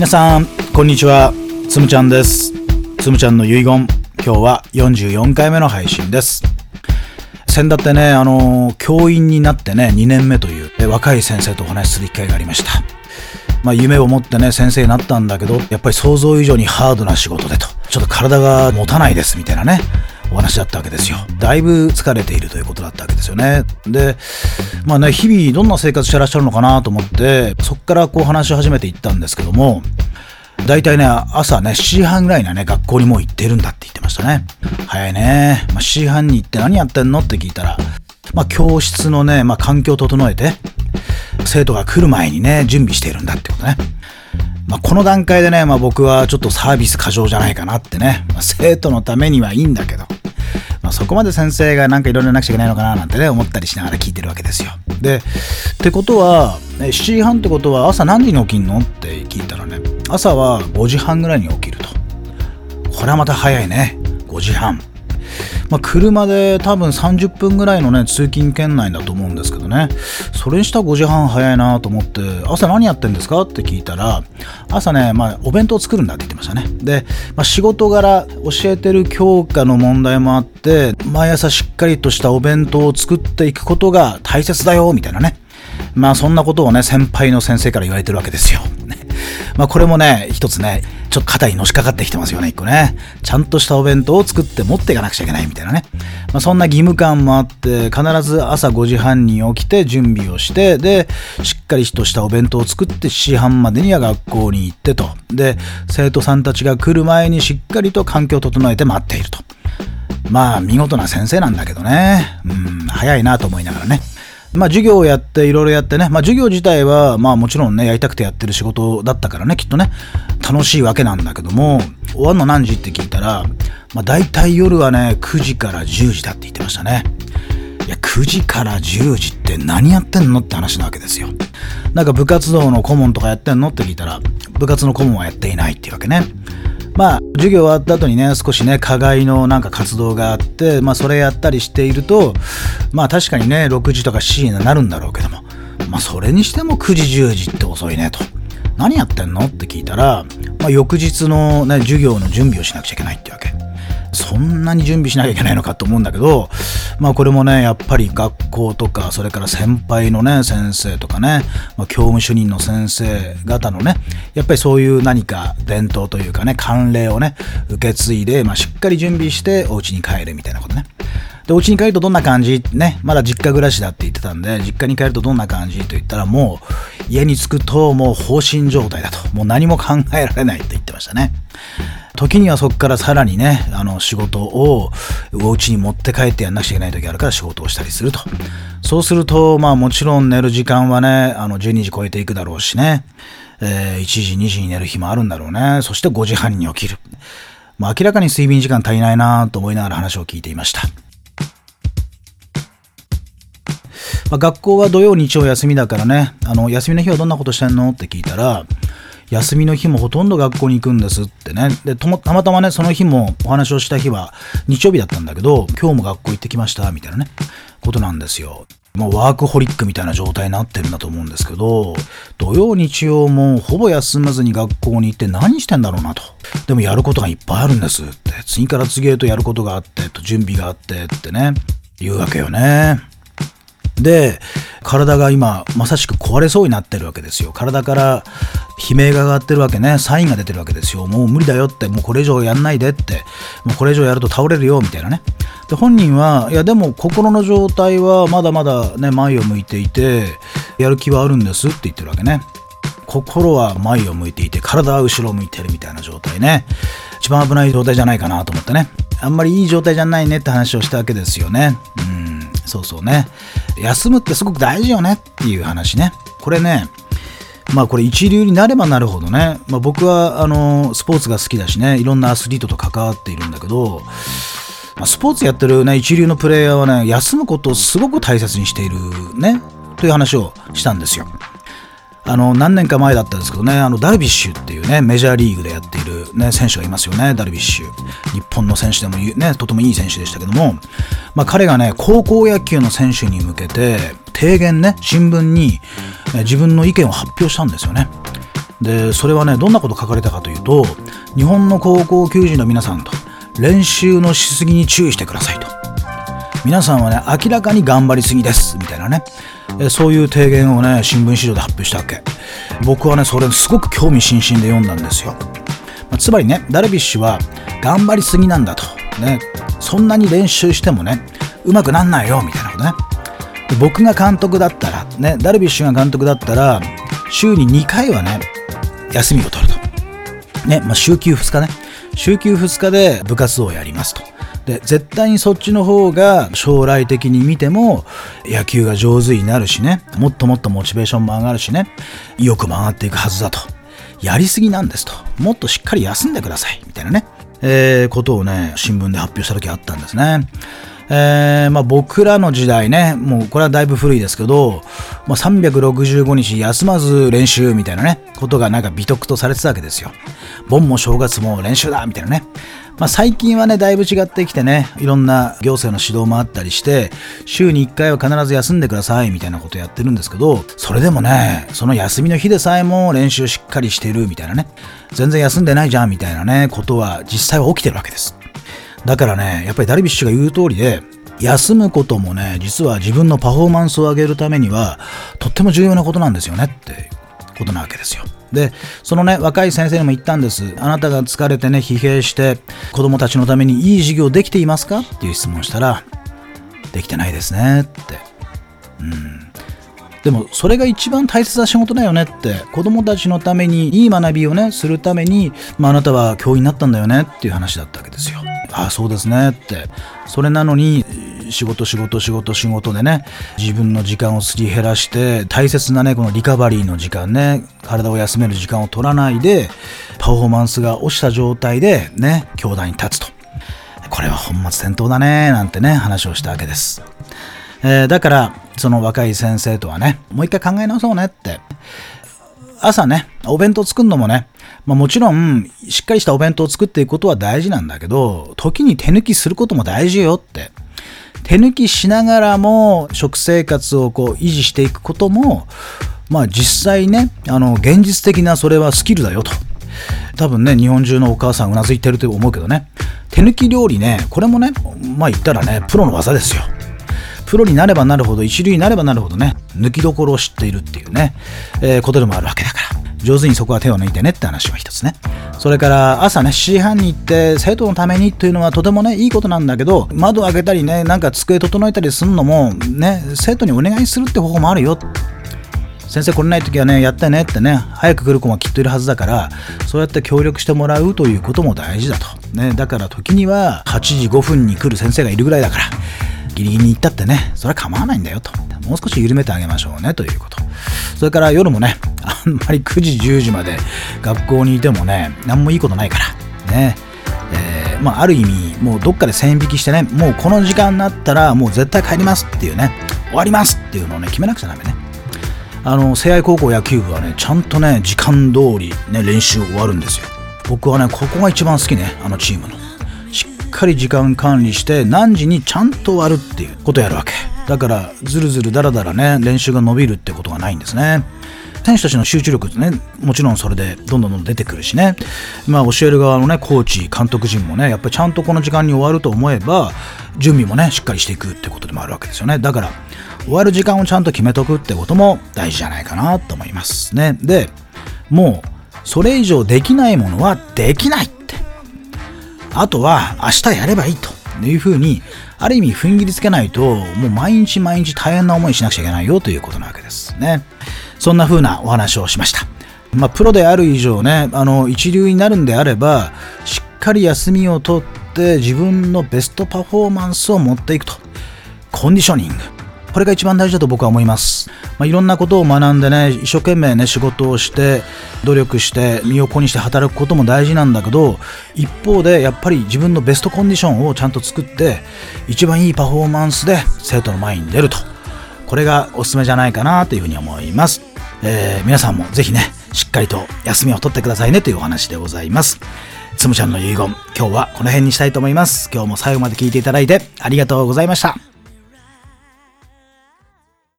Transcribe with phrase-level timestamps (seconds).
[0.00, 1.34] 皆さんこんにちは。
[1.68, 2.54] つむちゃんです。
[3.00, 3.86] つむちゃんの遺言。
[4.24, 6.42] 今日は44回目の配信です。
[7.46, 12.82] 先だってねあの教員になってね2年目という若い先生とお話しする機会がありました。
[13.62, 17.66] まあ、夢を持ってね先生になったんだけどやっぱり想像以上にハードな仕事でと。
[17.90, 19.80] ちょっと体が持たないですみたいなね。
[20.32, 21.18] お話だったわけですよ。
[21.38, 23.64] だいぶ疲れているということだったわけですよね。
[23.86, 24.16] で、
[24.86, 29.82] まあね、日々どんな生活してらっしゃるのかなと思って、そこからこう話し始めていったんですけども、
[30.66, 34.46] 大体ね、朝ね、7時半ぐらいにはね、学校にもう行ってるんだって言ってましたね。
[34.86, 35.66] 早いね。
[35.70, 37.76] まあ、7時半に行って何やってんのって聞いたら、
[38.34, 40.52] まあ、教室のね、まあ、環境を整えて、
[41.44, 43.76] 生徒が来る前にね、準備しているんだってことね。
[44.68, 50.04] まあ、この段階でね、まあ、僕はちょっとサービス過剰じゃないかなってね、まあ、生徒のためにはいいんだけど、
[50.90, 54.72] まあ、そこまで先生がなんかいろいろなくちゃいけないのかななんてね、思ったりしながら聞いてるわけですよ。
[55.00, 55.20] で、っ
[55.78, 61.90] てことは、7時半ってことは朝何時に起きんのって聞いたらね、朝は5時半ぐらいに起きると。
[62.92, 63.96] これはまた早いね。
[64.26, 64.80] 5時半。
[65.70, 69.88] まあ、車で多分30分ぐらいのね、通勤圏内だと思うんですけどね、
[70.34, 73.42] それにしたら5時半早いなと思って、朝何やってんですか？
[73.42, 74.22] って聞いたら、
[74.70, 76.66] 朝ね、まあ、お弁当作るんだって言ってましたね。
[76.82, 85.36] で、まあ、仕事柄、教えてる教科の問題もあって、毎朝しっかりとしたお弁当を作っていくことが大切だよ、みたいなね。
[85.94, 88.60] まあそんなことをね、先輩の先生から言われてるわけですよ。
[89.56, 92.96] まあこれもね、一つね、ちょっと肩にのしかかってきてますよね、一個ね。
[93.22, 95.82] ちゃんとしたお弁当を作って持っていかなくちゃいけないみたいなね。
[96.32, 101.08] まあそんな義務感もあって、必ず朝5時半に起きて準備をして、で、
[101.42, 105.10] しっかりとしたお弁当を作って7時半までには学校に行ってと。
[105.32, 105.58] で、
[105.90, 109.38] 生徒さんたちが来る前にしっかりと環境を整えて待っていると。
[110.30, 112.40] まあ見事な先生なんだけどね。
[112.44, 112.52] う
[112.84, 114.00] ん、早いなと思いながらね。
[114.52, 119.90] まあ授業をやっていろいろやってね、まあ授業自体はまあもちろんね、やりたくてやってる仕事だったからね、きっとね、
[120.42, 121.80] 楽しいわけなんだけども、
[122.12, 123.44] 終わるの何時って聞いたら、
[123.94, 127.04] まあ大体夜はね、9時から10時だって言ってましたね。
[127.86, 131.28] いや、9時から10時って何やってんのって話なわけですよ。
[131.94, 134.20] なんか部活動の顧問とかやってんのって聞いたら、
[134.58, 136.24] 部活の顧問はやっていないっていうわけね。
[136.94, 142.34] まあ、授業終わった後にね、少しね、課外のなんか活動があって、まあ、それやったりしていると、
[142.92, 145.42] まあ、確かにね、6時とか7時になるんだろうけども、
[145.88, 148.18] まあ、それにしても9時、10時って遅いねと。
[148.76, 149.42] 何やってんの？
[149.42, 150.24] って聞いたら、
[150.58, 153.52] まあ、翌日のね、授業の準備をしなくちゃいけないってわけ。
[154.12, 156.48] そんなに準備しなきゃいけないのかと思うんだけど、
[157.00, 161.42] まあこれもね、やっぱり学校とか、それから先輩のね、先生とかね、
[161.78, 163.96] まあ、教務主任の先生方のね、
[164.34, 167.34] やっぱりそういう何か伝統というかね、慣例をね、
[167.70, 170.84] 受け継いで、まあしっかり準備してお家に帰るみたいなことね。
[171.50, 172.62] で、お家に帰るとどんな感じ？
[172.72, 176.60] ね、まだ実家暮らしだって言ってたんで、実家に帰るとどんな感じと言ったら、も
[177.08, 179.18] う家に着くともう放心状態だと。
[179.34, 181.32] もう何も考えられないって言ってましたね。
[182.14, 184.92] 時にはそこからさらにね、あの仕事を
[185.32, 188.20] お家に持って帰ってやんなくちゃいけない時あるから仕事をしたりすると。
[188.82, 193.04] そうすると、まあもちろん寝る時間はね、あの12時超えていくだろうしね、
[193.60, 195.80] えー、1時、2時に寝る日もあるんだろうね。
[195.82, 196.98] そして5時半に起きる。
[197.76, 200.82] まあ明らかに睡眠時間足りないなと思いながら話を聞いていました。
[204.30, 208.64] まあ、学校は土曜日曜休みだからね、あの、休みの日はどんなことしてんのって聞いたら、
[209.28, 211.68] 休みの日もほとんど学校に行くんですってね。
[211.84, 214.32] で、たまたまね、その日もお話をした日は
[214.68, 217.26] 日曜日だったんだけど、今日も学校行ってきました、みたいなね、
[217.80, 218.66] ことなんですよ。
[218.94, 221.94] もうワークホリックみたいな状態になってるんだと思うんですけど、
[222.38, 226.22] 土曜日曜もほぼ休まずに学校に行って何してんだろうなと。
[226.66, 228.32] でもやることがいっぱいあるんですって。
[228.46, 231.54] 次から次へとやることがあって、と準備があってってね、
[231.98, 233.09] 言うわけよね。
[234.02, 234.40] で、
[234.82, 237.52] 体が今、まさしく壊れそうになってるわけですよ。
[237.52, 238.24] 体から
[238.90, 239.98] 悲鳴が上がってるわけね。
[239.98, 241.06] サインが出てるわけですよ。
[241.06, 243.24] もう無理だよって、もうこれ以上やんないでって、
[243.64, 245.22] もうこれ以上やると倒れるよ、みたいなね。
[245.68, 250.38] で、本人は、いやでも心の状態はまだまだね、前を向いていて、
[250.78, 252.42] やる気はあるんですって言ってるわけね。
[253.06, 256.64] 心は前を向いていて、体は後ろを向いてるみたいな状態ね。
[257.20, 258.88] 一番危ない状態じゃないかなと思ってね。
[259.20, 261.76] あんまりいい状態じゃないねって話をしたわけですよね。
[261.98, 262.19] うん、
[262.66, 263.28] そうそうね。
[263.76, 266.12] 休むってすごく大事よねっていう話ね。
[266.40, 266.88] これね、
[267.74, 274.02] まあこれ一流になればなるほどね、まあ、僕はあのスポーツが好きだしね、いろんなアスリートと関わっているんだけど、
[274.96, 278.98] まあ、スポーツやってるね、一流のプレイヤーはね、休むことをすごく大切にしている
[279.34, 279.62] ね、
[279.96, 281.26] という話をしたんですよ。
[282.30, 287.90] あの何年か前だったんですけどね、あのダルビッシュっていうね、メジャーリーグでやっている、ね、選手がいますよね、ダルビッシュ。
[288.32, 290.74] 日本の選手でもね、とてもいい選手でしたけども、
[291.34, 293.98] まあ、彼がね、高校野球の選手に向けて、
[294.32, 295.80] 提言ね、新聞に
[296.34, 298.08] 自分の意見を発表したんですよね。
[298.80, 300.84] でそれはねどんなこと書かれたかというと
[301.36, 303.12] 日本の高校球児の皆さんと
[303.58, 305.66] 練習のしすぎに注意してくださいと
[306.64, 309.22] 皆さんはね明らかに頑張りすぎですみたいなね
[309.88, 312.22] そういう提言をね新聞資料で発表したわけ。
[312.84, 315.32] 僕はねそれすごく興味津々で読んだんですよ、
[316.10, 317.38] まあ、つまりねダルビッシュは
[317.82, 318.84] 頑張りすぎなんだと。
[319.20, 319.38] ね。
[319.78, 321.20] そんなに練習してもね
[321.64, 322.92] うまくなんないよみたいなことね。
[323.78, 326.80] 僕が監督だったらねダルビッシュが監督だったら
[327.30, 328.40] 週に2回はね
[329.12, 330.68] 休みを取ると。
[330.68, 330.80] ね。
[330.80, 331.68] まあ週休2日ね。
[332.14, 334.22] 週休2日で部活動をやりますと。
[334.66, 338.04] で絶対にそっちの方が将来的に見ても
[338.44, 340.02] 野球が上手になるしね。
[340.18, 341.88] もっともっとモチベーションも上がるしね。
[342.38, 343.58] 意欲も上がっていくはずだと。
[344.20, 345.12] やりすぎなんですと。
[345.38, 346.82] もっとしっかり休んでください。
[346.86, 347.24] みたいなね、
[347.62, 350.46] えー、ことをね新聞で発表した時あったんですね。
[351.12, 354.80] えー、まあ、僕らの時代ね、もうこれはだいぶ古いですけど、
[355.26, 360.12] まあ、365日休まず練習みたいなね、ことがなんか美徳とされてたわけですよ。
[360.68, 362.44] 盆も正月も練習だみたいなね。
[363.00, 367.10] まあ、最近はね、だいぶ違ってきてね、いろんな行政の指導もあったりして、
[367.46, 374.68] 週に1回は必ず休んでくださいみたいなことやってるんですけど、それでもね、その休みの日でさえも練習しっかりしてるみたいなね、
[375.12, 378.36] 全然休んでないじゃんみたいなね、ことは実際は起きてるわけです。
[379.06, 381.02] だからね、やっぱりダルビッシュが言う通りで、
[381.40, 384.98] 休むこともね、実は自分のパフォーマンスを上げるためには、
[385.38, 387.08] とっても重要なことなんですよねって
[387.56, 388.24] ことなわけですよ。
[388.52, 390.74] で、そのね、若い先生にも言ったんです。
[390.78, 392.58] あなたが疲れてね、疲弊して、
[392.92, 395.00] 子供たちのためにいい授業できていますか？
[395.00, 396.04] っていう質問をしたら、
[396.92, 398.18] できてないですねって。
[399.00, 399.50] うん。
[400.22, 408.40] でもそれが一番大切な仕事だよねって子供たちのためにいい学びをねするために、ま、あなたは教員になったんだよねっていう話だったわけですよ。
[408.70, 409.86] ああそうですねって
[410.26, 411.06] それなのに
[411.50, 413.24] 仕事仕事仕事仕事でね
[413.58, 419.68] 自分の時間をすり減らして大切なねこのリカバリーの時間ね体を休める時間を取らないで
[420.18, 423.26] パフォーマンスが落ちた状態でね教壇に立つと。
[424.10, 427.00] これは本末転倒だねなんてね話をしたわけです、
[427.84, 431.60] えー、だからその若い先生とはねもう一回考え直そうねって。
[432.82, 434.46] 朝ねお弁当作るのもね
[434.86, 440.70] まあ、もちろん、しっかりしたお弁当を作っていくことは大事なんだけど、時に手抜きすることも大事よって。
[441.50, 445.66] 手抜きしながらも食生活をこう維持していくことも、
[446.28, 449.50] まあ実際ね、あの、現実的なそれはスキルだよと。
[450.36, 452.88] 多分ね、日本中のお母さんうなずいてると思うけどね、
[453.30, 454.70] 手抜き料理ね、これもね、
[455.18, 456.62] まあ言ったらね、プロの技ですよ。
[457.46, 461.34] プロになればなるほど、一流になればなるほどね、抜きどころを知っているっていうね、
[461.82, 462.79] えー、ことでもあるわけだから。
[463.22, 465.14] 上手にそこは手を抜いてねって話は一つね。
[465.58, 474.98] それから朝ね、7時半に行って生徒のためにというのはとてもね、いいことなんだけど、窓開けたりね、なんか机整えたりするのもね、生徒にお願いするって方法もあるよ。
[476.08, 479.48] 先生来れない時はね、やってねってね、早く来る子もきっといるはずだから、
[479.86, 482.26] そうやって協力してもらうということも大事だと。
[482.52, 485.84] ね、だから時には8時5分に来る先生がいるぐらいだから、
[486.54, 488.50] ギリギリに行ったってね、それは構わないんだよと。
[488.88, 490.56] もう少し緩めてあげましょうねということ。
[491.16, 493.76] それから夜もね、あんまり9時、10時まで
[494.22, 496.18] 学校にいてもね、何もいいことないか
[496.66, 496.72] ら。
[496.72, 496.96] ね。
[497.52, 502.92] えー、まあ、ある意味、もうどっかで線引きしてね、もうこの時間になったら、もう絶対帰りますっていうね、
[503.28, 504.94] 終わりますっていうのをね、決めなくちゃダメね。
[505.82, 510.26] あの、聖愛高校野球部はね、ちゃんとね、時間通りね、練習終わるんですよ。
[510.68, 512.74] 僕はね、ここが一番好きね、あのチームの。
[513.32, 517.32] しっかり時間管理して、何時にちゃんと終わるっていうことやるわけ。
[517.66, 521.24] だから、ずるずるだらだらね、練習が伸びるってことがないんですね。
[521.84, 525.16] 選手たちの集中力ね、もちろんそれでどんどんどん出てくるしね、
[525.66, 529.92] まあ、教える側のね、コーチ、監督陣もね、やっぱりちゃんとこの時間に終わると思えば、
[530.38, 532.58] 準備もね、しっかりしていくってことでもあるわけですよね。
[532.58, 532.90] だから、
[533.44, 537.38] 終わる時間をちゃんと決めとくってことも大事じゃないかなと思いますね。
[537.40, 537.70] で、
[538.28, 538.68] もう、
[539.04, 541.56] それ以上できないものはできないって。
[542.74, 544.30] あとは、明日やればいいと
[544.64, 545.22] いうふうに、
[545.58, 550.62] ある意味踏ん切りつけないと、もう毎日毎日大変な思いしなくちゃいけないよということなわけですね。
[551.20, 552.66] そんな風なお話をしました。
[553.14, 556.32] まあ、プロである以上ね、あの、一流になるんであれば、
[556.64, 558.02] しっかり休みをとっ
[558.34, 561.12] て自分のベストパフォーマンスを持っていくと。
[561.92, 562.54] コンディショニング。
[563.12, 564.70] これが一番大事だと僕は思います。
[564.98, 568.02] まあ、いろんなことを学んでね、一生懸命ね、仕事をして、
[568.44, 571.38] 努力して、身を粉にして働くことも大事なんだけど、
[571.74, 575.02] 一方でやっぱり自分のベストコンディションをちゃんと作って、
[575.48, 577.98] 一番いいパフォーマンスで生徒の前に出ると。
[578.66, 581.09] これがおすすめじゃないかなというふうに思います。
[581.42, 582.60] えー、皆さんもぜひね、
[582.92, 585.80] しっかりと休みを取ってくださいねというお話でございます。
[586.36, 588.90] つむちゃんの遺言、今日はこの辺にしたいと思います。
[588.92, 591.49] 今日も最後まで聞いていただいてありがとうございました。